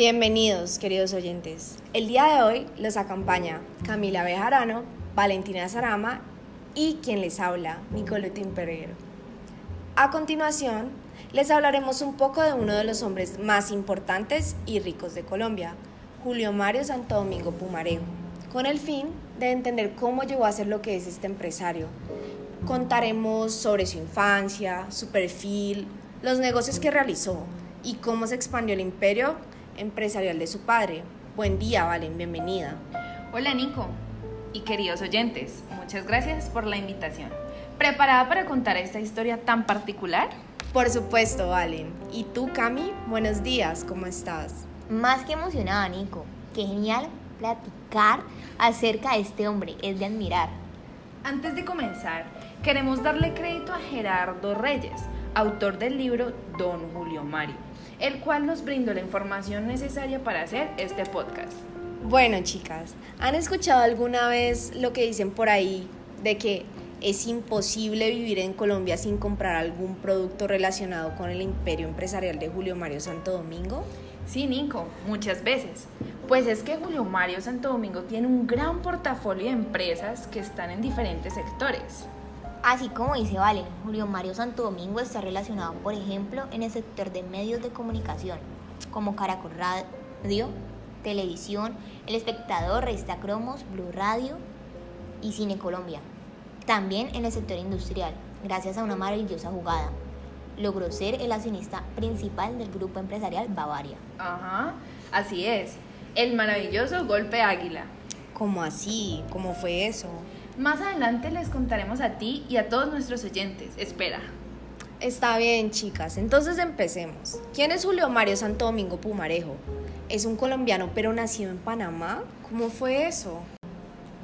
[0.00, 1.76] Bienvenidos, queridos oyentes.
[1.92, 4.82] El día de hoy los acompaña Camila Bejarano,
[5.14, 6.22] Valentina Sarama
[6.74, 8.94] y quien les habla, Nicoletín Pereiro.
[9.96, 10.88] A continuación,
[11.32, 15.74] les hablaremos un poco de uno de los hombres más importantes y ricos de Colombia,
[16.24, 18.04] Julio Mario Santo Domingo Pumarejo,
[18.54, 19.08] con el fin
[19.38, 21.88] de entender cómo llegó a ser lo que es este empresario.
[22.66, 25.86] Contaremos sobre su infancia, su perfil,
[26.22, 27.40] los negocios que realizó
[27.82, 29.36] y cómo se expandió el imperio
[29.80, 31.02] empresarial de su padre.
[31.36, 32.76] Buen día, Valen, bienvenida.
[33.32, 33.88] Hola Nico
[34.52, 37.30] y queridos oyentes, muchas gracias por la invitación.
[37.78, 40.28] ¿Preparada para contar esta historia tan particular?
[40.72, 41.92] Por supuesto, Valen.
[42.12, 42.92] ¿Y tú, Cami?
[43.06, 44.66] Buenos días, ¿cómo estás?
[44.90, 46.24] Más que emocionada, Nico.
[46.54, 47.08] Qué genial
[47.38, 48.20] platicar
[48.58, 50.50] acerca de este hombre, es de admirar.
[51.24, 52.24] Antes de comenzar,
[52.62, 55.00] queremos darle crédito a Gerardo Reyes,
[55.34, 57.54] autor del libro Don Julio Mario,
[58.00, 61.52] el cual nos brindó la información necesaria para hacer este podcast.
[62.02, 65.86] Bueno, chicas, ¿han escuchado alguna vez lo que dicen por ahí
[66.22, 66.64] de que
[67.02, 72.48] es imposible vivir en Colombia sin comprar algún producto relacionado con el imperio empresarial de
[72.48, 73.84] Julio Mario Santo Domingo?
[74.26, 75.86] Sí, Nico, muchas veces.
[76.28, 80.70] Pues es que Julio Mario Santo Domingo tiene un gran portafolio de empresas que están
[80.70, 82.06] en diferentes sectores.
[82.62, 87.10] Así como dice Valen, Julio Mario Santo Domingo está relacionado, por ejemplo, en el sector
[87.10, 88.38] de medios de comunicación,
[88.90, 90.48] como Caracol Radio,
[91.02, 91.74] Televisión,
[92.06, 94.36] El Espectador, Revista Cromos, Blue Radio
[95.22, 96.00] y Cine Colombia.
[96.66, 98.12] También en el sector industrial,
[98.44, 99.90] gracias a una maravillosa jugada.
[100.58, 103.96] Logró ser el accionista principal del grupo empresarial Bavaria.
[104.18, 104.74] Ajá,
[105.12, 105.76] así es.
[106.14, 107.84] El maravilloso golpe águila.
[108.34, 109.24] ¿Cómo así?
[109.30, 110.08] ¿Cómo fue eso?
[110.60, 113.70] Más adelante les contaremos a ti y a todos nuestros oyentes.
[113.78, 114.20] Espera.
[115.00, 116.18] Está bien, chicas.
[116.18, 117.40] Entonces empecemos.
[117.54, 119.56] ¿Quién es Julio Mario Santo Domingo Pumarejo?
[120.10, 122.24] ¿Es un colombiano pero nacido en Panamá?
[122.46, 123.40] ¿Cómo fue eso?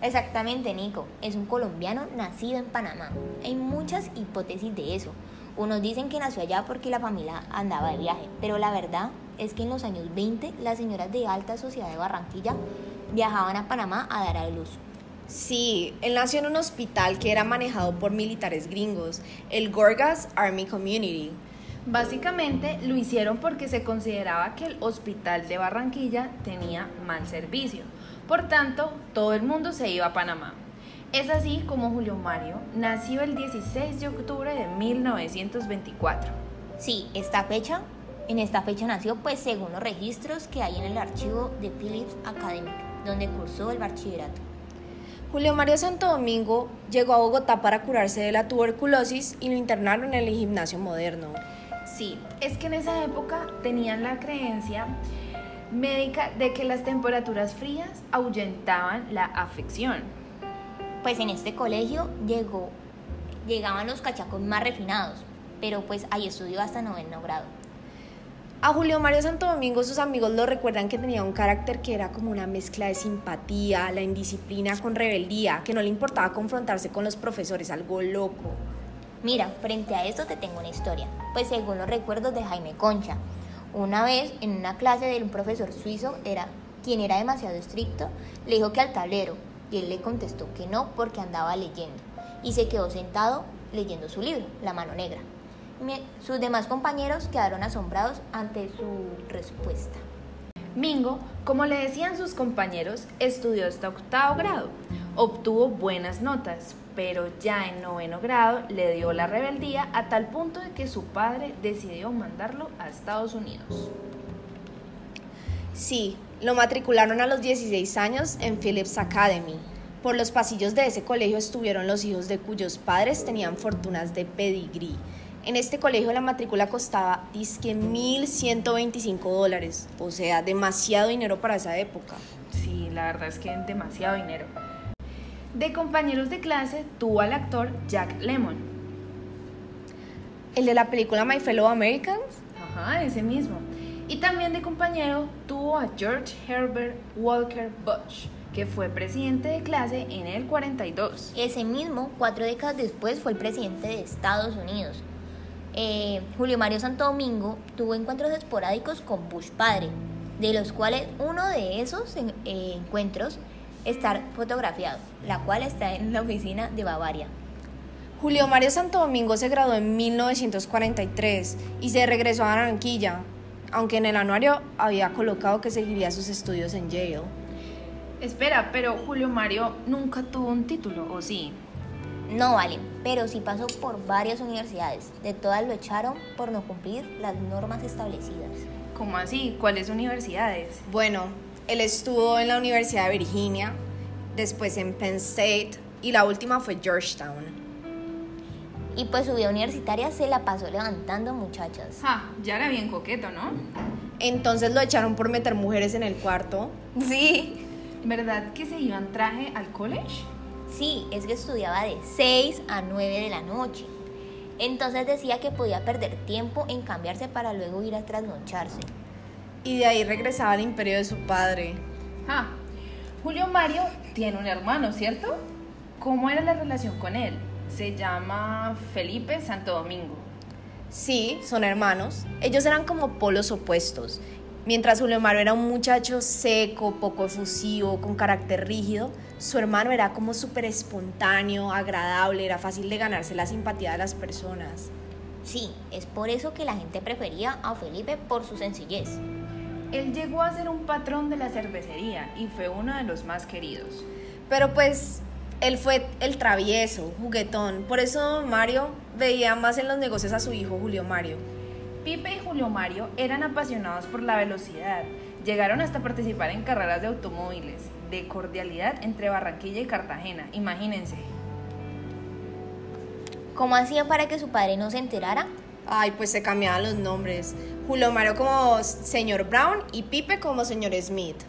[0.03, 1.07] Exactamente, Nico.
[1.23, 3.13] Es un colombiano nacido en Panamá.
[3.43, 5.13] Hay muchas hipótesis de eso.
[5.57, 9.55] Unos dicen que nació allá porque la familia andaba de viaje, pero la verdad es
[9.55, 12.55] que en los años 20 las señoras de alta sociedad de Barranquilla
[13.15, 14.69] viajaban a Panamá a dar a luz.
[15.29, 20.67] Sí, él nació en un hospital que era manejado por militares gringos, el Gorgas Army
[20.67, 21.33] Community.
[21.85, 27.83] Básicamente lo hicieron porque se consideraba que el hospital de Barranquilla tenía mal servicio.
[28.29, 30.55] Por tanto, todo el mundo se iba a Panamá.
[31.13, 36.31] Es así como Julio Mario nació el 16 de octubre de 1924.
[36.79, 37.83] Sí, esta fecha,
[38.29, 42.17] en esta fecha nació pues según los registros que hay en el archivo de Phillips
[42.25, 44.46] Academic, donde cursó el bachillerato.
[45.33, 50.15] Julio Mario Santo Domingo llegó a Bogotá para curarse de la tuberculosis y lo internaron
[50.15, 51.29] en el gimnasio moderno.
[51.85, 54.87] Sí, es que en esa época tenían la creencia
[55.73, 60.05] médica de que las temperaturas frías ahuyentaban la afección.
[61.03, 62.71] Pues en este colegio llegó,
[63.49, 65.19] llegaban los cachacos más refinados,
[65.61, 67.47] pero pues ahí estudió hasta noveno grado.
[68.63, 72.11] A Julio Mario Santo Domingo sus amigos lo recuerdan que tenía un carácter que era
[72.11, 77.05] como una mezcla de simpatía, la indisciplina con rebeldía, que no le importaba confrontarse con
[77.05, 78.51] los profesores, algo loco.
[79.23, 83.19] Mira, frente a esto te tengo una historia, pues según los recuerdos de Jaime Concha,
[83.75, 86.49] una vez en una clase de un profesor suizo, era,
[86.83, 88.09] quien era demasiado estricto,
[88.47, 89.37] le dijo que al tablero,
[89.71, 92.03] y él le contestó que no porque andaba leyendo,
[92.43, 93.45] y se quedó sentado
[93.75, 95.19] leyendo su libro, La mano negra.
[96.25, 99.99] Sus demás compañeros quedaron asombrados ante su respuesta.
[100.75, 104.69] Mingo, como le decían sus compañeros, estudió hasta octavo grado.
[105.15, 110.61] Obtuvo buenas notas, pero ya en noveno grado le dio la rebeldía a tal punto
[110.61, 113.91] de que su padre decidió mandarlo a Estados Unidos.
[115.73, 119.59] Sí, lo matricularon a los 16 años en Phillips Academy.
[120.03, 124.25] Por los pasillos de ese colegio estuvieron los hijos de cuyos padres tenían fortunas de
[124.25, 124.97] pedigrí.
[125.47, 131.79] En este colegio la matrícula costaba disque 1.125 dólares, o sea, demasiado dinero para esa
[131.79, 132.17] época.
[132.51, 134.45] Sí, la verdad es que es demasiado dinero.
[135.55, 138.57] De compañeros de clase tuvo al actor Jack Lemmon.
[140.57, 142.19] ¿El de la película My Fellow Americans?
[142.73, 143.61] Ajá, ese mismo.
[144.09, 150.09] Y también de compañero tuvo a George Herbert Walker Bush, que fue presidente de clase
[150.11, 151.35] en el 42.
[151.37, 155.05] Ese mismo, cuatro décadas después, fue el presidente de Estados Unidos.
[155.79, 159.91] Eh, Julio Mario Santo Domingo tuvo encuentros esporádicos con Bush padre,
[160.41, 163.39] de los cuales uno de esos eh, encuentros
[163.85, 167.27] está fotografiado, la cual está en la oficina de Bavaria.
[168.23, 173.21] Julio Mario Santo Domingo se graduó en 1943 y se regresó a Barranquilla.
[173.71, 177.21] aunque en el anuario había colocado que seguiría sus estudios en Yale.
[178.23, 181.53] Espera, pero Julio Mario nunca tuvo un título, ¿o sí?
[182.31, 185.13] No vale, pero sí pasó por varias universidades.
[185.23, 188.51] De todas lo echaron por no cumplir las normas establecidas.
[188.99, 189.57] ¿Cómo así?
[189.61, 190.81] ¿Cuáles universidades?
[190.91, 191.27] Bueno,
[191.69, 193.75] él estuvo en la Universidad de Virginia,
[194.35, 197.45] después en Penn State y la última fue Georgetown.
[198.97, 202.01] Y pues su vida universitaria se la pasó levantando muchachas.
[202.03, 203.53] Ah, ya era bien coqueto, ¿no?
[204.19, 206.71] Entonces lo echaron por meter mujeres en el cuarto.
[207.07, 207.55] Sí.
[208.05, 210.25] ¿Verdad que se iba en traje al college?
[210.71, 213.87] Sí, es que estudiaba de 6 a 9 de la noche.
[214.59, 218.81] Entonces decía que podía perder tiempo en cambiarse para luego ir a trasnocharse.
[219.65, 221.75] Y de ahí regresaba al imperio de su padre.
[222.29, 222.47] Ah,
[223.23, 223.83] Julio Mario
[224.15, 225.37] tiene un hermano, ¿cierto?
[225.99, 227.35] ¿Cómo era la relación con él?
[227.69, 230.15] Se llama Felipe Santo Domingo.
[230.89, 232.25] Sí, son hermanos.
[232.41, 234.21] Ellos eran como polos opuestos.
[234.67, 240.13] Mientras Julio Mario era un muchacho seco, poco efusivo, con carácter rígido, su hermano era
[240.13, 244.91] como súper espontáneo, agradable, era fácil de ganarse la simpatía de las personas.
[245.45, 249.09] Sí, es por eso que la gente prefería a Felipe por su sencillez.
[249.93, 253.47] Él llegó a ser un patrón de la cervecería y fue uno de los más
[253.47, 254.05] queridos.
[254.49, 255.21] Pero pues
[255.61, 257.85] él fue el travieso, juguetón.
[257.85, 261.37] Por eso Mario veía más en los negocios a su hijo Julio Mario.
[262.07, 265.03] Pipe y Julio Mario eran apasionados por la velocidad.
[265.45, 267.83] Llegaron hasta participar en carreras de automóviles,
[268.13, 271.17] de cordialidad entre Barranquilla y Cartagena, imagínense.
[273.57, 275.49] ¿Cómo hacía para que su padre no se enterara?
[275.85, 277.57] Ay, pues se cambiaban los nombres.
[277.89, 281.43] Julio Mario como señor Brown y Pipe como señor Smith.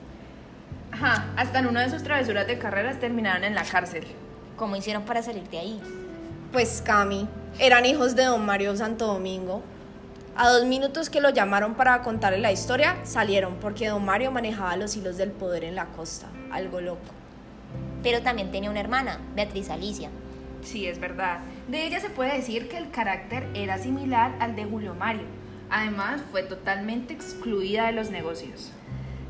[0.92, 4.08] Ajá, hasta en una de sus travesuras de carreras terminaron en la cárcel.
[4.56, 5.80] ¿Cómo hicieron para salir de ahí?
[6.52, 7.28] Pues Cami,
[7.60, 9.62] eran hijos de don Mario Santo Domingo.
[10.40, 14.78] A dos minutos que lo llamaron para contarle la historia, salieron porque don Mario manejaba
[14.78, 16.28] los hilos del poder en la costa.
[16.52, 17.08] Algo loco.
[18.04, 20.12] Pero también tenía una hermana, Beatriz Alicia.
[20.62, 21.40] Sí, es verdad.
[21.68, 25.26] De ella se puede decir que el carácter era similar al de Julio Mario.
[25.72, 28.72] Además, fue totalmente excluida de los negocios.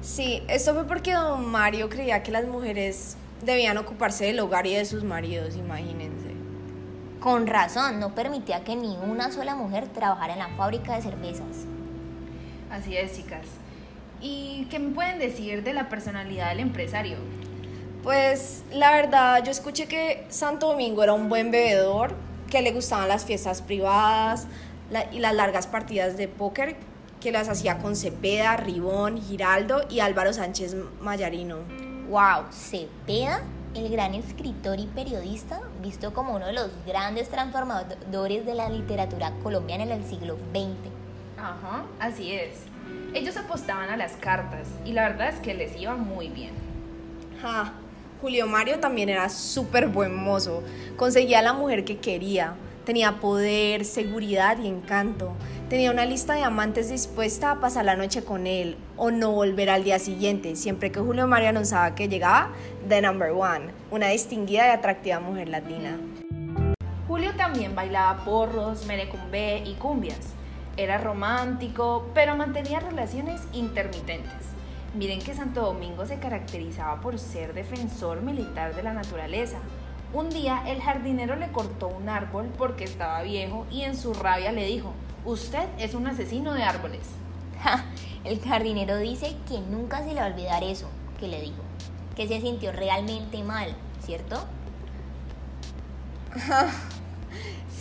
[0.02, 3.16] Sí, esto fue porque don Mario creía que las mujeres
[3.46, 6.27] debían ocuparse del hogar y de sus maridos, imagínense.
[7.20, 11.66] Con razón, no permitía que ni una sola mujer trabajara en la fábrica de cervezas.
[12.70, 13.46] Así es, chicas.
[14.22, 17.18] ¿Y qué me pueden decir de la personalidad del empresario?
[18.04, 22.14] Pues la verdad, yo escuché que Santo Domingo era un buen bebedor,
[22.50, 24.48] que le gustaban las fiestas privadas
[24.90, 26.78] la- y las largas partidas de póker
[27.20, 31.58] que las hacía con Cepeda, Ribón, Giraldo y Álvaro Sánchez Mayarino.
[32.10, 32.46] ¡Wow!
[32.52, 33.42] Cepeda,
[33.76, 39.32] el gran escritor y periodista, visto como uno de los grandes transformadores de la literatura
[39.44, 40.92] colombiana en el siglo XX.
[41.38, 42.64] Ajá, así es.
[43.14, 46.52] Ellos apostaban a las cartas y la verdad es que les iba muy bien.
[47.42, 47.74] Ja,
[48.22, 50.64] Julio Mario también era súper buen mozo,
[50.96, 55.34] conseguía la mujer que quería, tenía poder, seguridad y encanto.
[55.70, 59.70] Tenía una lista de amantes dispuesta a pasar la noche con él o no volver
[59.70, 62.52] al día siguiente, siempre que Julio Mario anunciaba que llegaba
[62.88, 65.98] The Number One, una distinguida y atractiva mujer latina.
[67.10, 70.32] Julio también bailaba porros, merecumbe y cumbias.
[70.78, 74.32] Era romántico, pero mantenía relaciones intermitentes.
[74.96, 79.58] Miren que Santo Domingo se caracterizaba por ser defensor militar de la naturaleza.
[80.14, 84.54] Un día el jardinero le cortó un árbol porque estaba viejo y en su rabia
[84.54, 84.94] le dijo,
[85.28, 87.02] usted es un asesino de árboles.
[87.62, 87.84] Ja,
[88.24, 91.62] el jardinero dice que nunca se le va a olvidar eso que le dijo,
[92.16, 94.44] que se sintió realmente mal, ¿cierto?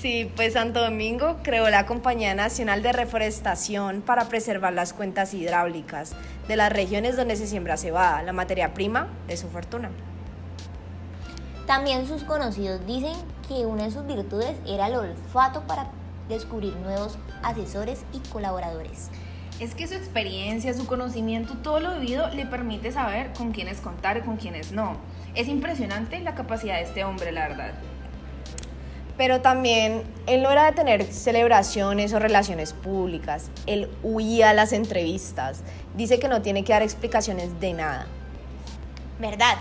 [0.00, 6.12] Sí, pues Santo Domingo creó la Compañía Nacional de Reforestación para preservar las cuentas hidráulicas
[6.48, 9.90] de las regiones donde se siembra cebada, la materia prima de su fortuna.
[11.66, 13.14] También sus conocidos dicen
[13.48, 15.90] que una de sus virtudes era el olfato para
[16.28, 19.10] descubrir nuevos asesores y colaboradores.
[19.58, 24.18] Es que su experiencia, su conocimiento, todo lo vivido le permite saber con quiénes contar
[24.18, 24.96] y con quiénes no.
[25.34, 27.72] Es impresionante la capacidad de este hombre, la verdad.
[29.16, 33.50] Pero también él no era de tener celebraciones o relaciones públicas.
[33.64, 35.62] Él huía a las entrevistas.
[35.96, 38.06] Dice que no tiene que dar explicaciones de nada.
[39.18, 39.56] ¿Verdad?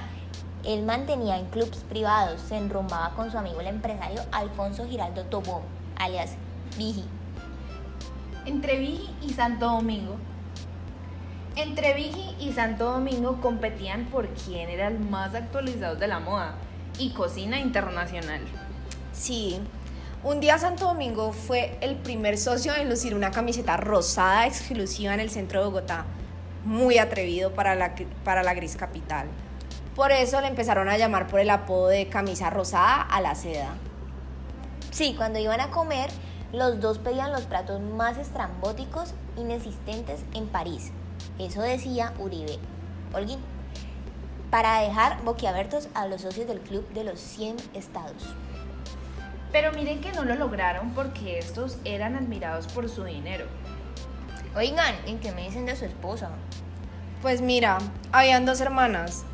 [0.65, 5.61] Él mantenía en clubs privados, se enrumbaba con su amigo el empresario Alfonso Giraldo Tobón,
[5.95, 6.31] alias
[6.77, 7.05] Vigi.
[8.45, 10.17] Entre Vigi y Santo Domingo.
[11.55, 16.55] Entre Vigi y Santo Domingo competían por quién era el más actualizado de la moda
[16.99, 18.41] y cocina internacional.
[19.13, 19.59] Sí,
[20.23, 25.19] Un día Santo Domingo fue el primer socio en lucir una camiseta rosada exclusiva en
[25.19, 26.05] el centro de Bogotá,
[26.63, 29.27] muy atrevido para la, para la gris capital.
[29.95, 33.75] Por eso le empezaron a llamar por el apodo de camisa rosada a la seda.
[34.89, 36.09] Sí, cuando iban a comer,
[36.55, 40.91] los dos pedían los platos más estrambóticos inexistentes en París.
[41.37, 42.59] Eso decía Uribe
[43.13, 43.39] Holguín.
[44.49, 48.33] Para dejar boquiabiertos a los socios del club de los 100 estados.
[49.51, 53.45] Pero miren que no lo lograron porque estos eran admirados por su dinero.
[54.55, 56.29] Oigan, ¿en qué me dicen de su esposa?
[57.21, 57.79] Pues mira,
[58.13, 59.25] habían dos hermanas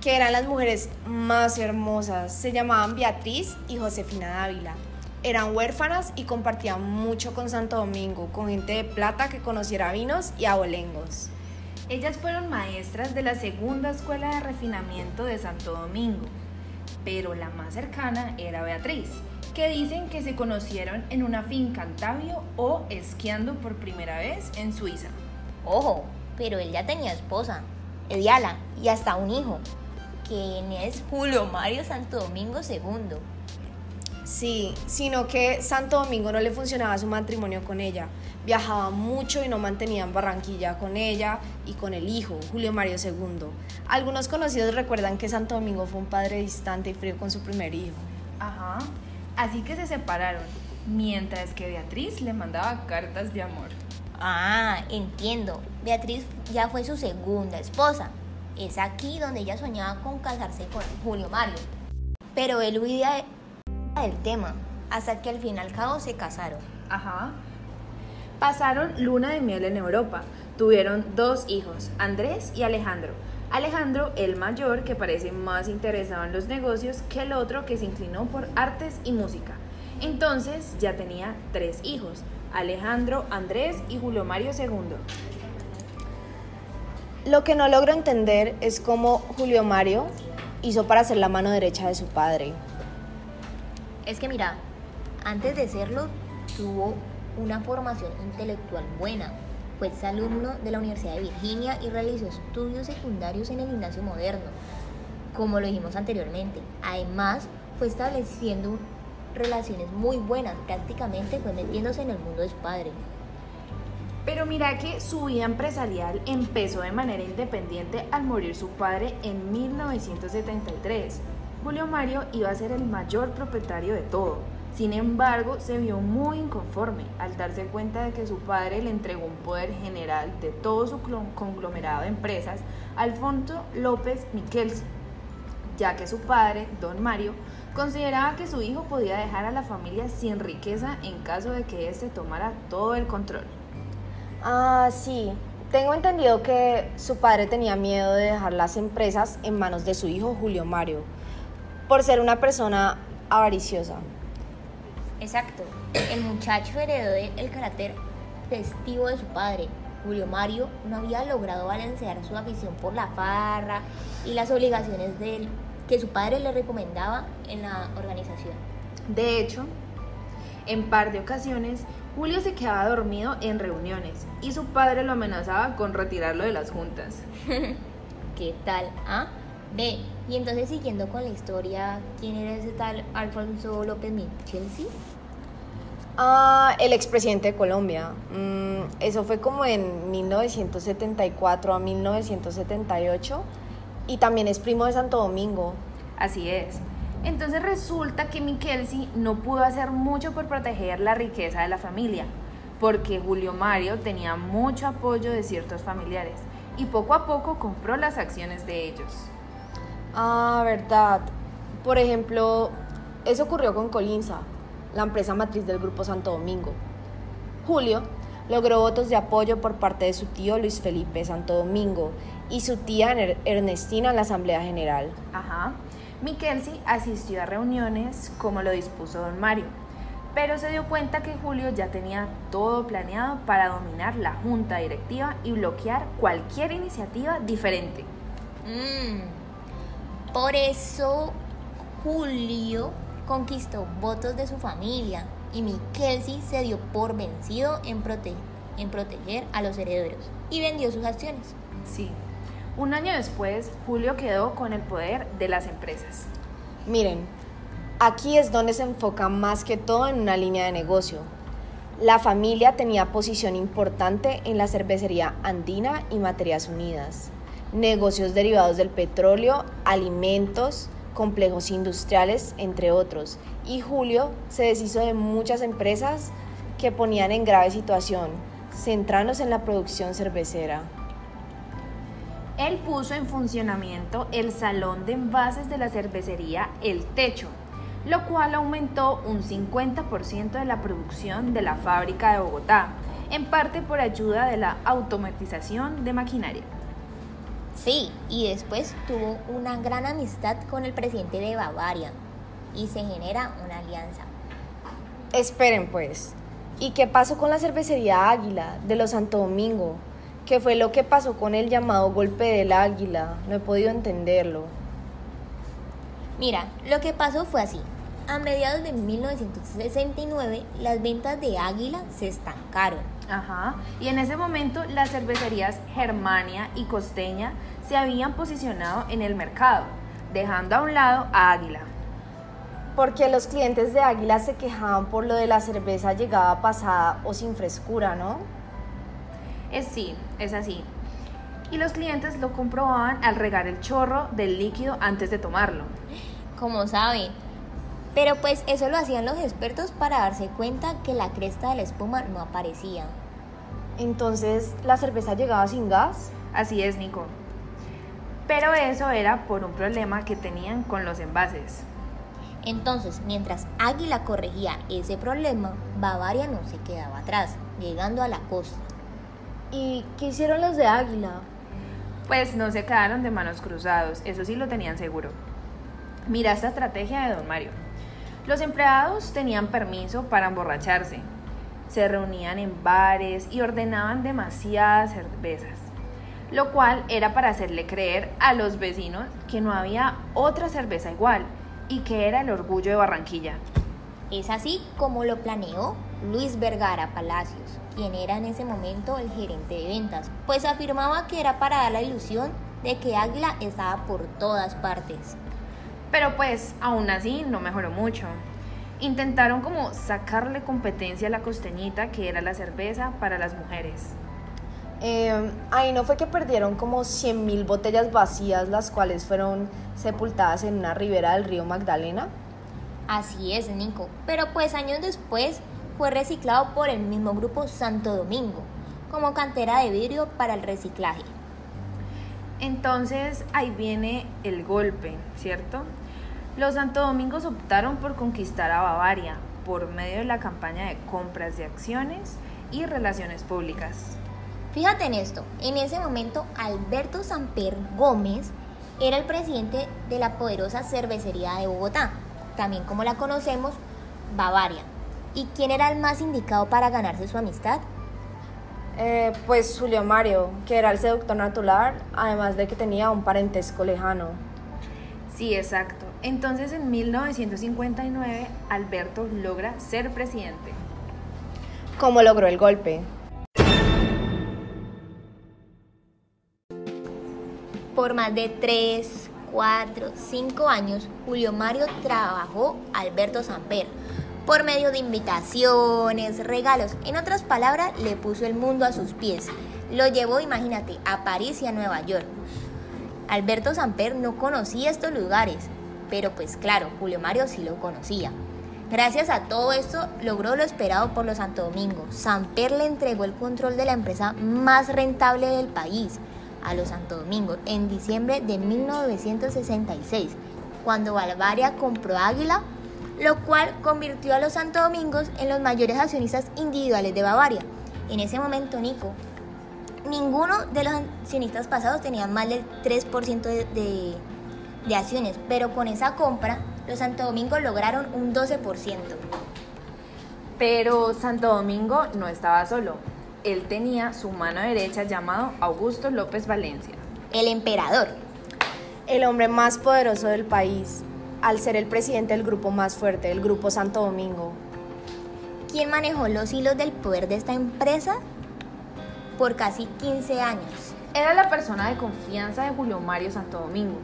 [0.00, 2.34] que eran las mujeres más hermosas.
[2.34, 4.74] Se llamaban Beatriz y Josefina Dávila.
[5.24, 10.32] Eran huérfanas y compartían mucho con Santo Domingo, con gente de plata que conociera vinos
[10.38, 11.28] y abolengos.
[11.88, 16.24] Ellas fueron maestras de la segunda escuela de refinamiento de Santo Domingo,
[17.04, 19.10] pero la más cercana era Beatriz,
[19.54, 24.72] que dicen que se conocieron en una finca en o esquiando por primera vez en
[24.72, 25.08] Suiza.
[25.64, 26.04] Ojo,
[26.36, 27.62] pero él ya tenía esposa,
[28.08, 29.58] Ediala, y hasta un hijo,
[30.28, 33.18] quien es Julio Mario Santo Domingo II.
[34.28, 38.08] Sí, sino que Santo Domingo no le funcionaba su matrimonio con ella.
[38.44, 42.96] Viajaba mucho y no mantenía en Barranquilla con ella y con el hijo, Julio Mario
[43.02, 43.46] II.
[43.88, 47.74] Algunos conocidos recuerdan que Santo Domingo fue un padre distante y frío con su primer
[47.74, 47.96] hijo.
[48.38, 48.80] Ajá,
[49.34, 50.42] así que se separaron,
[50.86, 53.70] mientras que Beatriz le mandaba cartas de amor.
[54.20, 55.62] Ah, entiendo.
[55.84, 58.10] Beatriz ya fue su segunda esposa.
[58.58, 61.56] Es aquí donde ella soñaba con casarse con Julio Mario.
[62.34, 63.24] Pero él huía
[64.02, 64.54] del tema,
[64.90, 66.60] hasta que al fin y al cabo se casaron.
[66.88, 67.32] Ajá.
[68.38, 70.22] Pasaron luna de miel en Europa.
[70.56, 73.12] Tuvieron dos hijos, Andrés y Alejandro.
[73.50, 77.86] Alejandro, el mayor, que parece más interesado en los negocios que el otro que se
[77.86, 79.54] inclinó por artes y música.
[80.00, 84.96] Entonces ya tenía tres hijos, Alejandro, Andrés y Julio Mario II.
[87.30, 90.06] Lo que no logro entender es cómo Julio Mario
[90.62, 92.52] hizo para ser la mano derecha de su padre.
[94.08, 94.54] Es que mira,
[95.22, 96.06] antes de serlo,
[96.56, 96.94] tuvo
[97.36, 99.34] una formación intelectual buena.
[99.78, 104.46] Fue alumno de la Universidad de Virginia y realizó estudios secundarios en el gimnasio moderno,
[105.36, 106.58] como lo dijimos anteriormente.
[106.82, 108.78] Además, fue estableciendo
[109.34, 112.90] relaciones muy buenas, prácticamente fue metiéndose en el mundo de su padre.
[114.24, 119.52] Pero mira que su vida empresarial empezó de manera independiente al morir su padre en
[119.52, 121.20] 1973.
[121.68, 124.38] Julio Mario iba a ser el mayor propietario de todo.
[124.74, 129.26] Sin embargo, se vio muy inconforme al darse cuenta de que su padre le entregó
[129.26, 130.98] un poder general de todo su
[131.34, 132.60] conglomerado de empresas
[132.96, 134.82] Alfonso López Miquelsi,
[135.76, 137.34] ya que su padre, don Mario,
[137.74, 141.90] consideraba que su hijo podía dejar a la familia sin riqueza en caso de que
[141.90, 143.44] éste tomara todo el control.
[144.42, 145.34] Ah, sí.
[145.70, 150.08] Tengo entendido que su padre tenía miedo de dejar las empresas en manos de su
[150.08, 151.02] hijo Julio Mario,
[151.88, 152.98] por ser una persona
[153.30, 153.96] avariciosa.
[155.20, 155.64] Exacto.
[155.94, 157.94] El muchacho heredó el carácter
[158.48, 159.68] festivo de su padre.
[160.04, 163.80] Julio Mario no había logrado balancear su afición por la farra
[164.24, 165.48] y las obligaciones de él
[165.88, 168.54] que su padre le recomendaba en la organización.
[169.08, 169.64] De hecho,
[170.66, 171.84] en par de ocasiones
[172.18, 176.70] Julio se quedaba dormido en reuniones y su padre lo amenazaba con retirarlo de las
[176.70, 177.22] juntas.
[178.36, 178.90] ¿Qué tal?
[179.06, 179.28] ¿Ah?
[179.76, 184.12] Ve, y entonces siguiendo con la historia, ¿quién era ese tal Alfonso López
[184.44, 184.86] Chelsea?
[186.18, 188.10] Ah, el expresidente de Colombia.
[188.32, 193.42] Mm, eso fue como en 1974 a 1978
[194.06, 195.74] y también es primo de Santo Domingo.
[196.18, 196.80] Así es.
[197.24, 202.26] Entonces resulta que Mikelsi no pudo hacer mucho por proteger la riqueza de la familia,
[202.80, 206.40] porque Julio Mario tenía mucho apoyo de ciertos familiares
[206.76, 209.30] y poco a poco compró las acciones de ellos.
[210.20, 211.20] Ah, verdad.
[211.84, 212.70] Por ejemplo,
[213.24, 214.40] eso ocurrió con Colinsa,
[214.92, 216.72] la empresa matriz del Grupo Santo Domingo.
[217.68, 218.02] Julio
[218.48, 222.10] logró votos de apoyo por parte de su tío Luis Felipe Santo Domingo
[222.50, 223.12] y su tía
[223.44, 225.08] Ernestina en la Asamblea General.
[225.32, 225.74] Ajá.
[226.20, 229.66] Mikelsi asistió a reuniones como lo dispuso don Mario,
[230.34, 235.36] pero se dio cuenta que Julio ya tenía todo planeado para dominar la junta directiva
[235.44, 238.02] y bloquear cualquier iniciativa diferente.
[238.66, 239.37] Mm.
[240.32, 241.32] Por eso
[242.04, 242.92] Julio
[243.26, 248.02] conquistó votos de su familia y Mikelsi se dio por vencido en,
[248.78, 251.54] en proteger a los herederos y vendió sus acciones.
[251.84, 252.10] Sí,
[252.76, 256.26] un año después, Julio quedó con el poder de las empresas.
[256.86, 257.26] Miren,
[258.00, 261.18] Aquí es donde se enfoca más que todo en una línea de negocio.
[262.00, 267.32] La familia tenía posición importante en la cervecería andina y Materias Unidas,
[267.72, 273.38] negocios derivados del petróleo, alimentos, complejos industriales, entre otros.
[273.66, 276.30] Y Julio se deshizo de muchas empresas
[276.78, 278.30] que ponían en grave situación,
[278.72, 280.82] centrándose en la producción cervecera.
[282.56, 287.48] Él puso en funcionamiento el salón de envases de la cervecería El Techo,
[288.06, 292.88] lo cual aumentó un 50% de la producción de la fábrica de Bogotá,
[293.30, 296.77] en parte por ayuda de la automatización de maquinaria.
[297.84, 302.10] Sí, y después tuvo una gran amistad con el presidente de Bavaria
[302.74, 304.22] y se genera una alianza.
[305.32, 306.32] Esperen pues,
[306.80, 309.96] ¿y qué pasó con la cervecería Águila de los Santo Domingo?
[310.44, 313.34] ¿Qué fue lo que pasó con el llamado golpe del águila?
[313.48, 314.64] No he podido entenderlo.
[316.38, 317.80] Mira, lo que pasó fue así.
[318.28, 323.17] A mediados de 1969, las ventas de Águila se estancaron.
[323.28, 323.74] Ajá.
[324.00, 327.52] Y en ese momento las cervecerías Germania y Costeña
[327.86, 329.84] se habían posicionado en el mercado,
[330.32, 331.80] dejando a un lado a Águila.
[332.96, 337.34] Porque los clientes de Águila se quejaban por lo de la cerveza llegada pasada o
[337.34, 338.38] sin frescura, ¿no?
[339.70, 340.82] Es sí, es así.
[341.70, 345.84] Y los clientes lo comprobaban al regar el chorro del líquido antes de tomarlo.
[346.58, 347.30] Como saben.
[348.14, 351.82] Pero pues eso lo hacían los expertos para darse cuenta que la cresta de la
[351.82, 353.04] espuma no aparecía.
[353.98, 356.30] Entonces, ¿la cerveza llegaba sin gas?
[356.54, 357.26] Así es, Nico.
[358.46, 361.82] Pero eso era por un problema que tenían con los envases.
[362.64, 368.78] Entonces, mientras Águila corregía ese problema, Bavaria no se quedaba atrás, llegando a la costa.
[369.70, 371.40] ¿Y qué hicieron los de Águila?
[372.26, 375.30] Pues no se quedaron de manos cruzados, eso sí lo tenían seguro.
[376.26, 377.70] Mira esta estrategia de don Mario.
[378.48, 381.20] Los empleados tenían permiso para emborracharse.
[381.88, 385.78] Se reunían en bares y ordenaban demasiadas cervezas,
[386.50, 391.44] lo cual era para hacerle creer a los vecinos que no había otra cerveza igual
[391.90, 393.58] y que era el orgullo de Barranquilla.
[394.30, 395.94] Es así como lo planeó
[396.32, 401.38] Luis Vergara Palacios, quien era en ese momento el gerente de ventas, pues afirmaba que
[401.38, 402.50] era para dar la ilusión
[402.82, 405.36] de que Águila estaba por todas partes.
[406.10, 408.26] Pero pues aún así no mejoró mucho.
[409.00, 414.14] Intentaron como sacarle competencia a la costeñita, que era la cerveza para las mujeres.
[415.00, 420.78] Eh, ahí no fue que perdieron como 100.000 botellas vacías, las cuales fueron sepultadas en
[420.78, 422.28] una ribera del río Magdalena.
[423.06, 424.08] Así es, Nico.
[424.26, 425.60] Pero pues años después
[425.96, 428.62] fue reciclado por el mismo grupo Santo Domingo,
[429.10, 431.22] como cantera de vidrio para el reciclaje.
[432.60, 435.84] Entonces ahí viene el golpe, ¿cierto?
[436.58, 441.56] Los Santo Domingos optaron por conquistar a Bavaria por medio de la campaña de compras
[441.56, 442.34] de acciones
[442.72, 444.16] y relaciones públicas.
[444.72, 448.50] Fíjate en esto, en ese momento Alberto Samper Gómez
[449.00, 452.10] era el presidente de la poderosa cervecería de Bogotá,
[452.56, 453.74] también como la conocemos,
[454.36, 454.82] Bavaria.
[455.34, 457.78] ¿Y quién era el más indicado para ganarse su amistad?
[458.96, 463.84] Eh, pues Julio Mario, que era el seductor natural, además de que tenía un parentesco
[463.84, 464.47] lejano.
[465.38, 466.04] Sí, exacto.
[466.22, 470.72] Entonces en 1959 Alberto logra ser presidente.
[472.00, 473.02] ¿Cómo logró el golpe?
[477.94, 483.86] Por más de 3, 4, 5 años, Julio Mario trabajó a Alberto Samper
[484.44, 486.96] por medio de invitaciones, regalos.
[487.04, 489.46] En otras palabras, le puso el mundo a sus pies.
[489.92, 492.26] Lo llevó, imagínate, a París y a Nueva York.
[493.28, 495.68] Alberto Samper no conocía estos lugares,
[496.08, 498.32] pero pues claro, Julio Mario sí lo conocía.
[498.90, 502.06] Gracias a todo esto logró lo esperado por los Santo Domingo.
[502.10, 506.18] Samper le entregó el control de la empresa más rentable del país
[506.64, 510.30] a los Santo Domingo en diciembre de 1966,
[510.82, 512.62] cuando Bavaria compró Águila,
[513.20, 517.60] lo cual convirtió a los Santo Domingos en los mayores accionistas individuales de Bavaria.
[518.08, 519.12] En ese momento, Nico,
[520.10, 524.16] ninguno de los accionistas pasados tenía más del 3% de, de
[524.88, 528.58] de acciones, pero con esa compra los Santo Domingo lograron un 12%.
[530.58, 532.96] Pero Santo Domingo no estaba solo.
[533.44, 536.94] Él tenía su mano derecha llamado Augusto López Valencia.
[537.32, 538.08] El emperador.
[539.06, 541.02] El hombre más poderoso del país,
[541.40, 544.52] al ser el presidente del grupo más fuerte, el Grupo Santo Domingo.
[545.70, 548.16] ¿Quién manejó los hilos del poder de esta empresa?
[549.38, 550.92] Por casi 15 años.
[551.14, 553.98] Era la persona de confianza de Julio Mario Santo Domingo.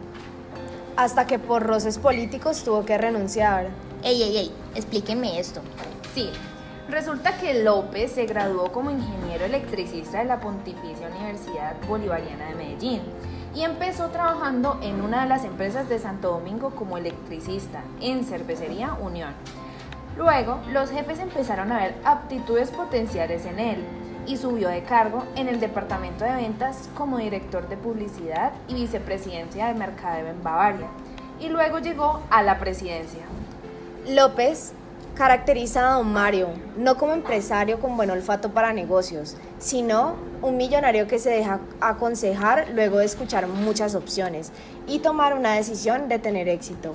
[0.96, 3.66] hasta que por roces políticos tuvo que renunciar.
[4.04, 5.60] Ey, ey, ey, explíquenme esto.
[6.14, 6.30] Sí,
[6.88, 13.02] resulta que López se graduó como ingeniero electricista de la Pontificia Universidad Bolivariana de Medellín
[13.56, 18.94] y empezó trabajando en una de las empresas de Santo Domingo como electricista en Cervecería
[19.00, 19.32] Unión.
[20.16, 23.84] Luego, los jefes empezaron a ver aptitudes potenciales en él
[24.26, 29.66] y subió de cargo en el departamento de ventas como director de publicidad y vicepresidencia
[29.66, 30.88] de mercadeo en Bavaria.
[31.40, 33.22] Y luego llegó a la presidencia.
[34.08, 34.72] López
[35.14, 41.06] caracteriza a don Mario no como empresario con buen olfato para negocios, sino un millonario
[41.06, 44.52] que se deja aconsejar luego de escuchar muchas opciones
[44.86, 46.94] y tomar una decisión de tener éxito,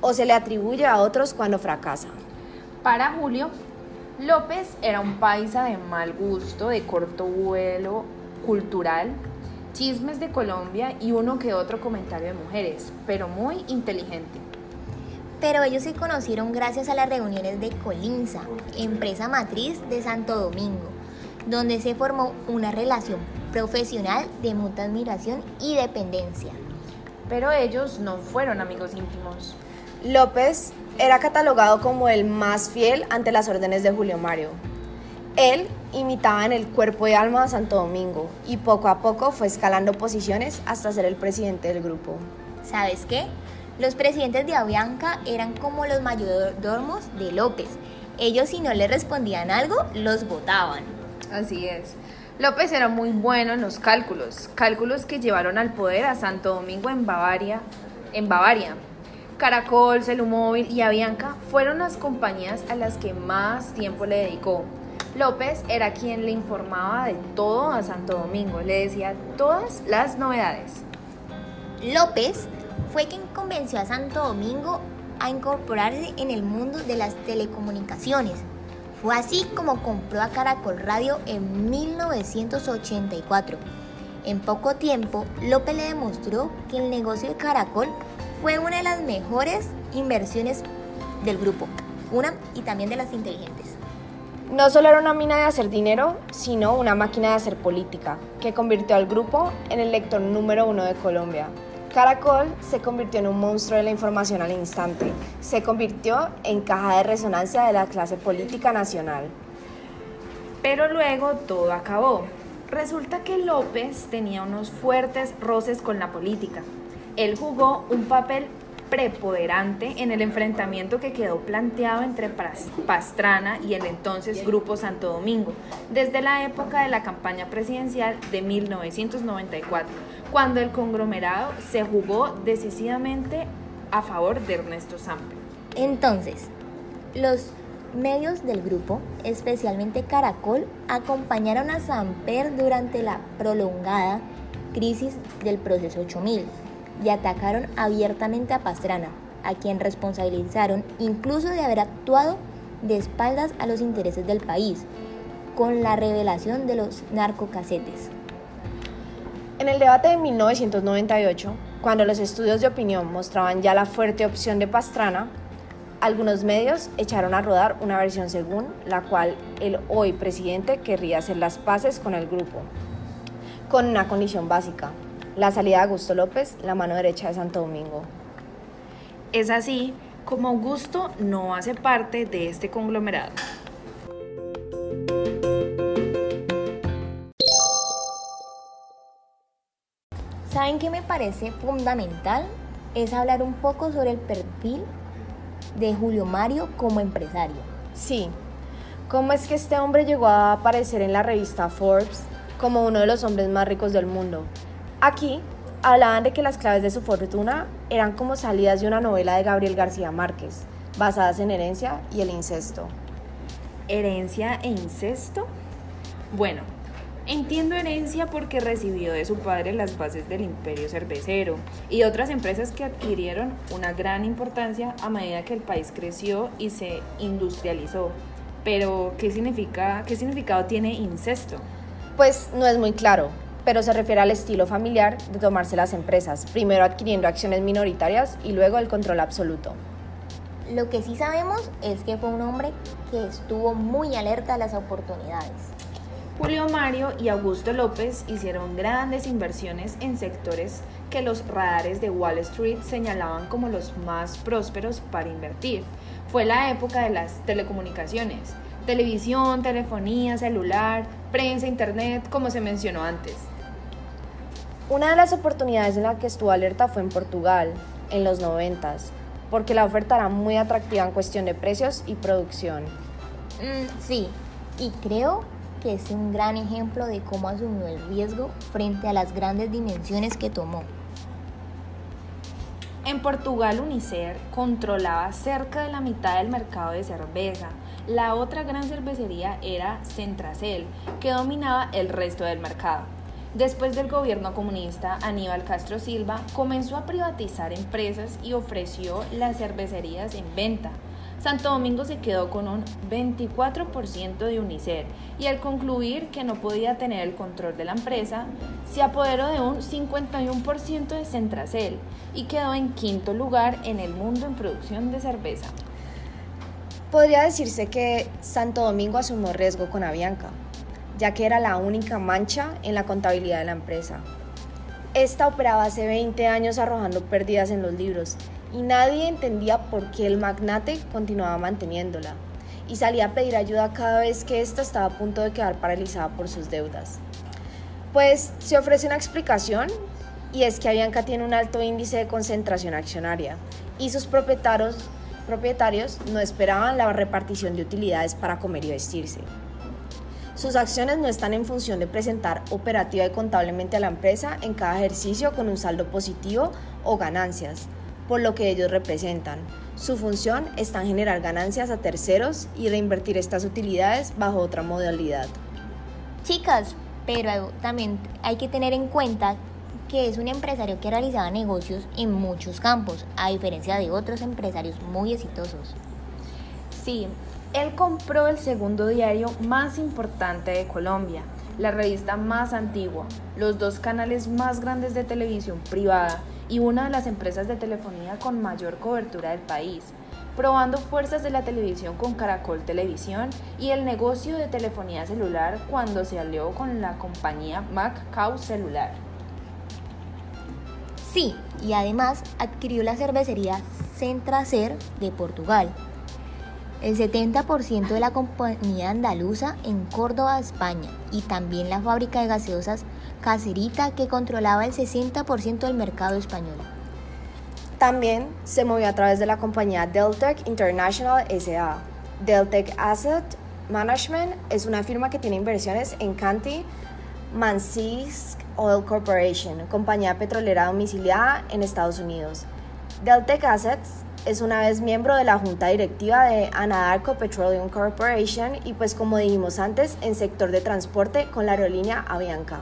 [0.00, 2.08] o se le atribuye a otros cuando fracasa.
[2.82, 3.50] Para Julio,
[4.20, 8.04] López era un paisa de mal gusto, de corto vuelo
[8.44, 9.12] cultural,
[9.72, 14.38] chismes de Colombia y uno que otro comentario de mujeres, pero muy inteligente.
[15.40, 18.42] Pero ellos se conocieron gracias a las reuniones de Colinsa,
[18.76, 20.90] empresa matriz de Santo Domingo,
[21.46, 23.20] donde se formó una relación
[23.52, 26.52] profesional de mutua admiración y dependencia.
[27.30, 29.54] Pero ellos no fueron amigos íntimos.
[30.04, 34.48] López era catalogado como el más fiel ante las órdenes de Julio Mario.
[35.36, 39.46] Él imitaba en el cuerpo y alma a Santo Domingo y poco a poco fue
[39.46, 42.16] escalando posiciones hasta ser el presidente del grupo.
[42.62, 43.26] ¿Sabes qué?
[43.78, 47.68] Los presidentes de Avianca eran como los mayordomos de López.
[48.18, 50.84] Ellos si no le respondían algo, los votaban.
[51.30, 51.94] Así es.
[52.38, 56.88] López era muy bueno en los cálculos, cálculos que llevaron al poder a Santo Domingo
[56.88, 57.60] en Bavaria,
[58.14, 58.76] en Bavaria
[59.40, 64.64] Caracol, Celumóvil y Avianca fueron las compañías a las que más tiempo le dedicó.
[65.16, 70.82] López era quien le informaba de todo a Santo Domingo, le decía todas las novedades.
[71.82, 72.48] López
[72.92, 74.82] fue quien convenció a Santo Domingo
[75.20, 78.34] a incorporarse en el mundo de las telecomunicaciones.
[79.00, 83.56] Fue así como compró a Caracol Radio en 1984.
[84.26, 87.88] En poco tiempo, López le demostró que el negocio de Caracol
[88.40, 90.62] fue una de las mejores inversiones
[91.24, 91.66] del grupo,
[92.10, 93.76] una y también de las inteligentes.
[94.50, 98.54] No solo era una mina de hacer dinero, sino una máquina de hacer política, que
[98.54, 101.48] convirtió al grupo en el lector número uno de Colombia.
[101.92, 106.96] Caracol se convirtió en un monstruo de la información al instante, se convirtió en caja
[106.96, 109.26] de resonancia de la clase política nacional.
[110.62, 112.24] Pero luego todo acabó.
[112.70, 116.62] Resulta que López tenía unos fuertes roces con la política.
[117.16, 118.46] Él jugó un papel
[118.90, 125.52] preponderante en el enfrentamiento que quedó planteado entre Pastrana y el entonces Grupo Santo Domingo,
[125.90, 129.88] desde la época de la campaña presidencial de 1994,
[130.32, 133.46] cuando el conglomerado se jugó decisivamente
[133.92, 135.38] a favor de Ernesto Samper.
[135.76, 136.48] Entonces,
[137.14, 137.52] los
[137.94, 144.20] medios del grupo, especialmente Caracol, acompañaron a Samper durante la prolongada
[144.72, 146.44] crisis del proceso 8000
[147.02, 149.08] y atacaron abiertamente a Pastrana,
[149.44, 152.36] a quien responsabilizaron incluso de haber actuado
[152.82, 154.84] de espaldas a los intereses del país,
[155.56, 158.10] con la revelación de los narcocasetes.
[159.58, 164.58] En el debate de 1998, cuando los estudios de opinión mostraban ya la fuerte opción
[164.58, 165.28] de Pastrana,
[166.00, 171.36] algunos medios echaron a rodar una versión según la cual el hoy presidente querría hacer
[171.36, 172.62] las paces con el grupo,
[173.68, 174.92] con una condición básica,
[175.36, 178.02] la salida de Augusto López, la mano derecha de Santo Domingo.
[179.32, 183.32] Es así como Augusto no hace parte de este conglomerado.
[190.50, 192.44] ¿Saben qué me parece fundamental?
[192.94, 194.82] Es hablar un poco sobre el perfil
[195.78, 197.56] de Julio Mario como empresario.
[197.94, 198.28] Sí,
[199.08, 202.24] ¿cómo es que este hombre llegó a aparecer en la revista Forbes
[202.60, 204.44] como uno de los hombres más ricos del mundo?
[205.02, 205.40] Aquí
[205.82, 209.44] hablaban de que las claves de su fortuna eran como salidas de una novela de
[209.44, 210.66] Gabriel García Márquez,
[210.98, 212.86] basadas en herencia y el incesto.
[213.88, 215.46] ¿Herencia e incesto?
[216.36, 216.60] Bueno,
[217.26, 221.56] entiendo herencia porque recibió de su padre las bases del imperio cervecero
[221.88, 226.68] y otras empresas que adquirieron una gran importancia a medida que el país creció y
[226.68, 228.10] se industrializó.
[228.64, 231.56] Pero, ¿qué, significa, qué significado tiene incesto?
[232.18, 233.30] Pues no es muy claro,
[233.64, 238.52] pero se refiere al estilo familiar de tomarse las empresas, primero adquiriendo acciones minoritarias y
[238.52, 239.74] luego el control absoluto.
[240.72, 242.70] Lo que sí sabemos es que fue un hombre
[243.10, 245.50] que estuvo muy alerta a las oportunidades.
[246.38, 252.38] Julio Mario y Augusto López hicieron grandes inversiones en sectores que los radares de Wall
[252.38, 255.82] Street señalaban como los más prósperos para invertir.
[256.28, 258.54] Fue la época de las telecomunicaciones,
[258.86, 263.36] televisión, telefonía, celular, prensa, internet, como se mencionó antes.
[264.90, 267.72] Una de las oportunidades en la que estuvo alerta fue en Portugal,
[268.10, 269.12] en los noventas,
[269.48, 272.82] porque la oferta era muy atractiva en cuestión de precios y producción.
[273.62, 274.26] Mm, sí,
[274.80, 275.44] y creo
[275.80, 280.36] que es un gran ejemplo de cómo asumió el riesgo frente a las grandes dimensiones
[280.36, 280.82] que tomó.
[283.04, 287.68] En Portugal, Unicer controlaba cerca de la mitad del mercado de cerveza.
[288.08, 290.84] La otra gran cervecería era Centracel,
[291.20, 293.04] que dominaba el resto del mercado.
[293.54, 300.36] Después del gobierno comunista, Aníbal Castro Silva comenzó a privatizar empresas y ofreció las cervecerías
[300.36, 300.92] en venta.
[301.40, 305.06] Santo Domingo se quedó con un 24% de Unicer
[305.40, 308.46] y al concluir que no podía tener el control de la empresa,
[308.88, 311.98] se apoderó de un 51% de Centracel
[312.34, 315.66] y quedó en quinto lugar en el mundo en producción de cerveza.
[317.10, 320.50] Podría decirse que Santo Domingo asumió riesgo con Avianca,
[321.20, 324.20] ya que era la única mancha en la contabilidad de la empresa.
[325.12, 328.36] Esta operaba hace 20 años arrojando pérdidas en los libros
[328.72, 332.34] y nadie entendía por qué el magnate continuaba manteniéndola
[332.88, 336.28] y salía a pedir ayuda cada vez que ésta estaba a punto de quedar paralizada
[336.28, 337.18] por sus deudas.
[338.14, 339.88] Pues se ofrece una explicación
[340.54, 343.56] y es que Avianca tiene un alto índice de concentración accionaria
[343.98, 344.96] y sus propietarios,
[345.46, 349.40] propietarios no esperaban la repartición de utilidades para comer y vestirse.
[350.60, 354.74] Sus acciones no están en función de presentar operativa y contablemente a la empresa en
[354.74, 357.86] cada ejercicio con un saldo positivo o ganancias,
[358.28, 359.58] por lo que ellos representan.
[359.96, 365.46] Su función está en generar ganancias a terceros y reinvertir estas utilidades bajo otra modalidad.
[366.44, 366.94] Chicas,
[367.24, 369.56] pero también hay que tener en cuenta
[370.10, 375.00] que es un empresario que realizaba negocios en muchos campos, a diferencia de otros empresarios
[375.10, 375.94] muy exitosos.
[377.02, 377.28] Sí,
[377.72, 381.42] él compró el segundo diario más importante de Colombia,
[381.78, 387.10] la revista más antigua, los dos canales más grandes de televisión privada y una de
[387.10, 390.02] las empresas de telefonía con mayor cobertura del país,
[390.56, 396.24] probando fuerzas de la televisión con Caracol Televisión y el negocio de telefonía celular cuando
[396.24, 399.12] se alió con la compañía MacCow Celular.
[401.32, 403.80] Sí, y además adquirió la cervecería
[404.16, 405.94] Centracer de Portugal,
[407.02, 413.04] el 70% de la compañía andaluza en Córdoba, España, y también la fábrica de gaseosas
[413.40, 416.76] Caserita que controlaba el 60% del mercado español.
[417.98, 421.98] También se movió a través de la compañía Deltec International SA.
[422.44, 423.44] Deltec Asset
[423.90, 426.84] Management es una firma que tiene inversiones en Canty
[427.54, 432.64] Mansisk Oil Corporation, compañía petrolera domiciliada en Estados Unidos.
[433.24, 438.94] Deltec Assets es una vez miembro de la junta directiva de Anadarko Petroleum Corporation y
[438.94, 442.80] pues como dijimos antes, en sector de transporte con la aerolínea Avianca.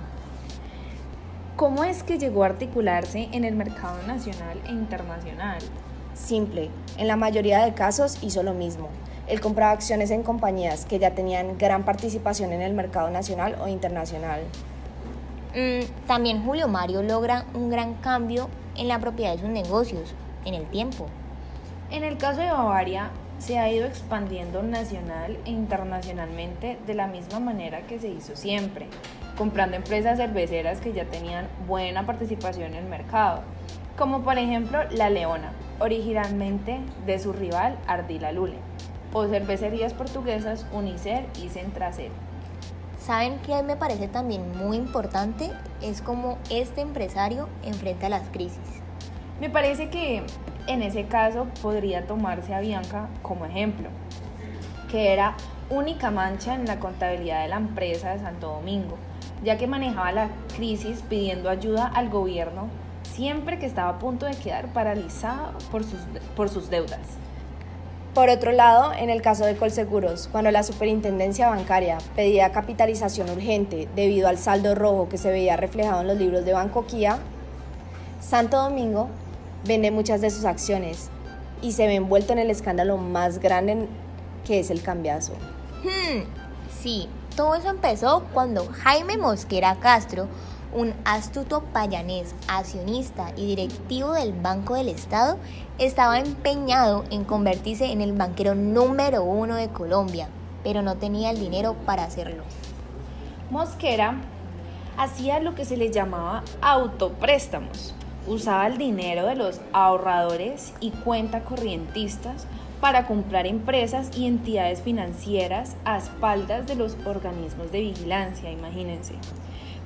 [1.56, 5.58] ¿Cómo es que llegó a articularse en el mercado nacional e internacional?
[6.14, 8.88] Simple, en la mayoría de casos hizo lo mismo.
[9.26, 13.66] Él compraba acciones en compañías que ya tenían gran participación en el mercado nacional o
[13.66, 14.42] internacional.
[15.54, 20.54] Mm, también Julio Mario logra un gran cambio en la propiedad de sus negocios, en
[20.54, 21.08] el tiempo.
[21.90, 27.40] En el caso de Bavaria, se ha ido expandiendo nacional e internacionalmente de la misma
[27.40, 28.88] manera que se hizo siempre
[29.38, 33.42] comprando empresas cerveceras que ya tenían buena participación en el mercado,
[33.96, 38.58] como por ejemplo La Leona, originalmente de su rival Ardila Lule,
[39.14, 42.10] o cervecerías portuguesas Unicer y Centracer.
[43.00, 45.52] ¿Saben qué me parece también muy importante?
[45.80, 48.82] Es como este empresario enfrenta las crisis.
[49.40, 50.24] Me parece que
[50.68, 53.88] en ese caso podría tomarse a Bianca como ejemplo,
[54.90, 55.34] que era
[55.70, 58.96] única mancha en la contabilidad de la empresa de Santo Domingo,
[59.42, 62.68] ya que manejaba la crisis pidiendo ayuda al gobierno
[63.02, 66.00] siempre que estaba a punto de quedar paralizada por sus,
[66.36, 67.00] por sus deudas.
[68.14, 73.88] Por otro lado, en el caso de Colseguros, cuando la superintendencia bancaria pedía capitalización urgente
[73.94, 77.18] debido al saldo rojo que se veía reflejado en los libros de Banco Kia,
[78.20, 79.08] Santo Domingo
[79.64, 81.10] vende muchas de sus acciones
[81.62, 83.88] y se ve envuelto en el escándalo más grande
[84.44, 85.32] que es el cambiazo.
[85.82, 86.22] Hmm,
[86.80, 90.26] sí, todo eso empezó cuando Jaime Mosquera Castro,
[90.74, 95.38] un astuto payanés, accionista y directivo del Banco del Estado,
[95.78, 100.28] estaba empeñado en convertirse en el banquero número uno de Colombia,
[100.64, 102.42] pero no tenía el dinero para hacerlo.
[103.50, 104.16] Mosquera
[104.98, 107.94] hacía lo que se le llamaba autopréstamos.
[108.28, 112.46] Usaba el dinero de los ahorradores y cuenta corrientistas
[112.78, 119.14] para comprar empresas y entidades financieras a espaldas de los organismos de vigilancia, imagínense.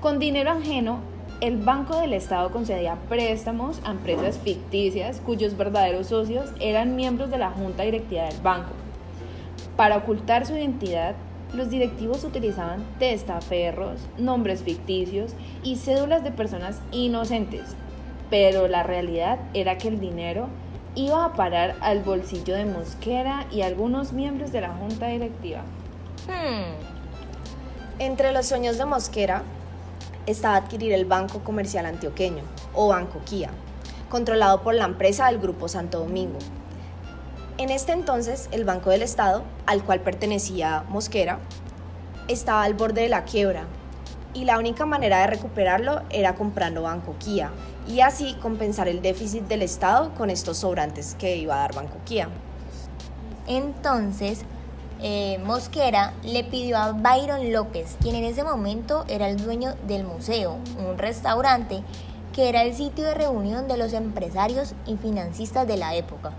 [0.00, 0.98] Con dinero ajeno,
[1.40, 7.38] el Banco del Estado concedía préstamos a empresas ficticias cuyos verdaderos socios eran miembros de
[7.38, 8.72] la junta directiva del banco.
[9.76, 11.14] Para ocultar su identidad,
[11.54, 17.76] los directivos utilizaban testaferros, nombres ficticios y cédulas de personas inocentes,
[18.32, 20.48] pero la realidad era que el dinero
[20.94, 25.60] iba a parar al bolsillo de Mosquera y algunos miembros de la junta directiva.
[26.26, 26.72] Hmm.
[27.98, 29.42] Entre los sueños de Mosquera
[30.24, 32.42] estaba adquirir el Banco Comercial Antioqueño,
[32.72, 33.50] o Banco Kia,
[34.08, 36.38] controlado por la empresa del Grupo Santo Domingo.
[37.58, 41.38] En este entonces, el Banco del Estado, al cual pertenecía Mosquera,
[42.28, 43.66] estaba al borde de la quiebra
[44.32, 47.50] y la única manera de recuperarlo era comprando Banco Kia
[47.88, 51.96] y así compensar el déficit del Estado con estos sobrantes que iba a dar Banco
[52.04, 52.28] Kia.
[53.46, 54.44] Entonces,
[55.00, 60.04] eh, Mosquera le pidió a Byron López, quien en ese momento era el dueño del
[60.04, 61.82] museo, un restaurante
[62.32, 66.32] que era el sitio de reunión de los empresarios y financistas de la época,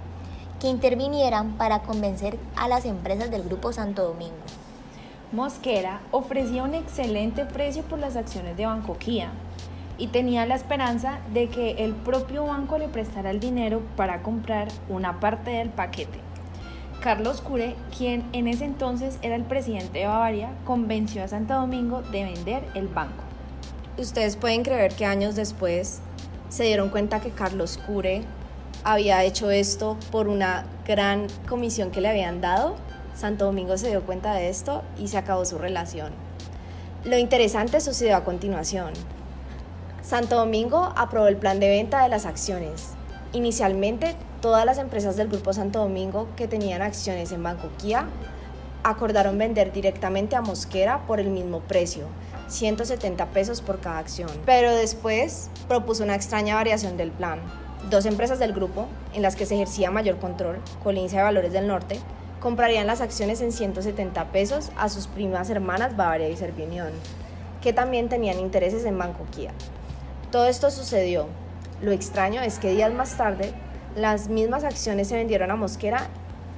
[0.59, 4.33] que intervinieran para convencer a las empresas del Grupo Santo Domingo.
[5.33, 9.31] Mosquera ofrecía un excelente precio por las acciones de Banco Kia
[10.03, 14.67] y tenía la esperanza de que el propio banco le prestara el dinero para comprar
[14.89, 16.19] una parte del paquete.
[17.01, 22.01] Carlos Cure, quien en ese entonces era el presidente de Bavaria, convenció a Santo Domingo
[22.01, 23.23] de vender el banco.
[23.97, 26.01] Ustedes pueden creer que años después
[26.49, 28.23] se dieron cuenta que Carlos Cure
[28.83, 32.75] había hecho esto por una gran comisión que le habían dado.
[33.15, 36.11] Santo Domingo se dio cuenta de esto y se acabó su relación.
[37.05, 38.91] Lo interesante sucedió a continuación.
[40.03, 42.91] Santo Domingo aprobó el plan de venta de las acciones.
[43.31, 48.09] Inicialmente Todas las empresas del Grupo Santo Domingo que tenían acciones en Banco Kia
[48.83, 52.07] acordaron vender directamente a Mosquera por el mismo precio,
[52.49, 54.27] 170 pesos por cada acción.
[54.45, 57.39] Pero después propuso una extraña variación del plan.
[57.89, 61.65] Dos empresas del grupo, en las que se ejercía mayor control, Colincia de Valores del
[61.65, 61.97] Norte,
[62.41, 66.91] comprarían las acciones en 170 pesos a sus primas hermanas Bavaria y Servinión,
[67.61, 69.53] que también tenían intereses en Banco Kia.
[70.33, 71.27] Todo esto sucedió.
[71.83, 73.53] Lo extraño es que días más tarde
[73.95, 76.07] las mismas acciones se vendieron a Mosquera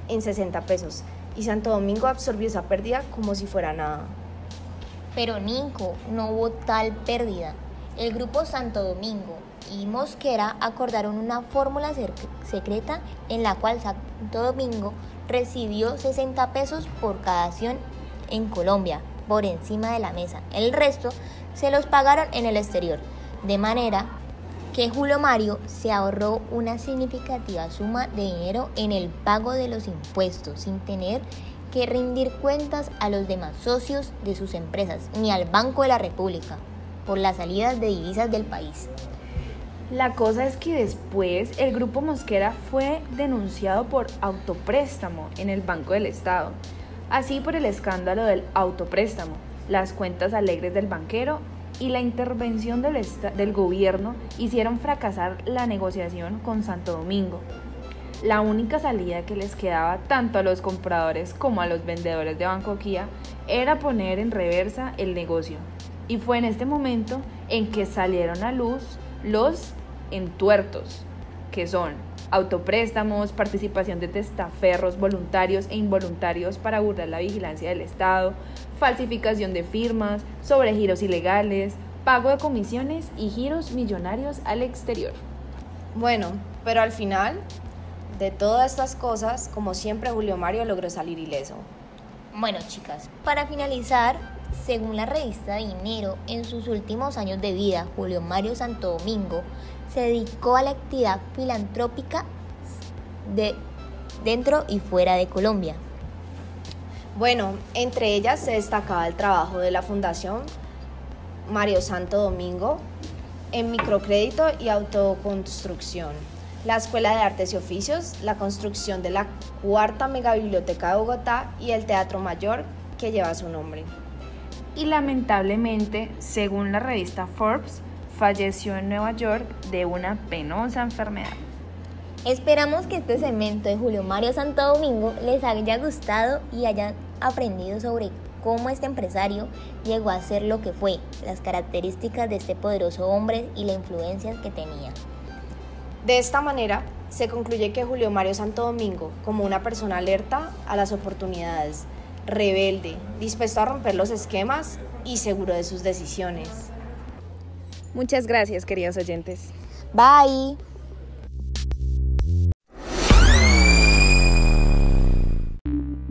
[0.08, 1.04] en 60 pesos
[1.36, 4.06] y Santo Domingo absorbió esa pérdida como si fuera nada.
[5.14, 7.54] Pero Nico, no hubo tal pérdida.
[7.98, 11.92] El grupo Santo Domingo y Mosquera acordaron una fórmula
[12.46, 14.94] secreta en la cual Santo Domingo
[15.28, 17.76] recibió 60 pesos por cada acción
[18.30, 20.40] en Colombia, por encima de la mesa.
[20.54, 21.10] El resto
[21.56, 23.00] se los pagaron en el exterior,
[23.48, 24.06] de manera
[24.74, 29.88] que Julio Mario se ahorró una significativa suma de dinero en el pago de los
[29.88, 31.22] impuestos sin tener
[31.72, 35.98] que rendir cuentas a los demás socios de sus empresas ni al Banco de la
[35.98, 36.58] República
[37.06, 38.90] por las salidas de divisas del país.
[39.92, 45.94] La cosa es que después el grupo Mosquera fue denunciado por autopréstamo en el Banco
[45.94, 46.52] del Estado,
[47.10, 49.36] así por el escándalo del autopréstamo,
[49.70, 51.40] las cuentas alegres del banquero
[51.80, 57.42] y la intervención del, del gobierno hicieron fracasar la negociación con Santo Domingo.
[58.24, 62.46] La única salida que les quedaba tanto a los compradores como a los vendedores de
[62.46, 63.08] Banco Kia
[63.48, 65.58] era poner en reversa el negocio.
[66.08, 69.74] Y fue en este momento en que salieron a luz los
[70.12, 71.06] entuertos,
[71.52, 71.94] que son
[72.32, 78.34] autopréstamos, participación de testaferros voluntarios e involuntarios para burlar la vigilancia del Estado,
[78.80, 85.14] falsificación de firmas, sobregiros ilegales, pago de comisiones y giros millonarios al exterior.
[85.96, 86.32] Bueno,
[86.64, 87.40] pero al final
[88.20, 91.56] de todas estas cosas, como siempre, Julio Mario logró salir ileso.
[92.34, 94.18] Bueno, chicas, para finalizar,
[94.66, 99.42] según la revista Dinero, en sus últimos años de vida, Julio Mario Santo Domingo
[99.94, 102.26] se dedicó a la actividad filantrópica
[103.34, 103.56] de
[104.24, 105.76] dentro y fuera de Colombia.
[107.18, 110.42] Bueno, entre ellas se destacaba el trabajo de la Fundación
[111.50, 112.80] Mario Santo Domingo
[113.54, 116.12] en microcrédito y autoconstrucción,
[116.66, 119.28] la Escuela de Artes y Oficios, la construcción de la
[119.62, 122.66] cuarta megabiblioteca de Bogotá y el Teatro Mayor
[122.98, 123.86] que lleva su nombre.
[124.76, 127.82] Y lamentablemente, según la revista Forbes,
[128.20, 131.32] falleció en Nueva York de una penosa enfermedad.
[132.26, 137.80] Esperamos que este segmento de Julio Mario Santo Domingo les haya gustado y hayan aprendido
[137.80, 138.10] sobre
[138.44, 139.48] cómo este empresario
[139.84, 144.40] llegó a ser lo que fue, las características de este poderoso hombre y la influencia
[144.42, 144.94] que tenía.
[146.06, 150.76] De esta manera, se concluye que Julio Mario Santo Domingo, como una persona alerta a
[150.76, 151.86] las oportunidades,
[152.26, 156.50] rebelde, dispuesto a romper los esquemas y seguro de sus decisiones.
[157.94, 159.52] Muchas gracias, queridos oyentes.
[159.94, 160.75] Bye.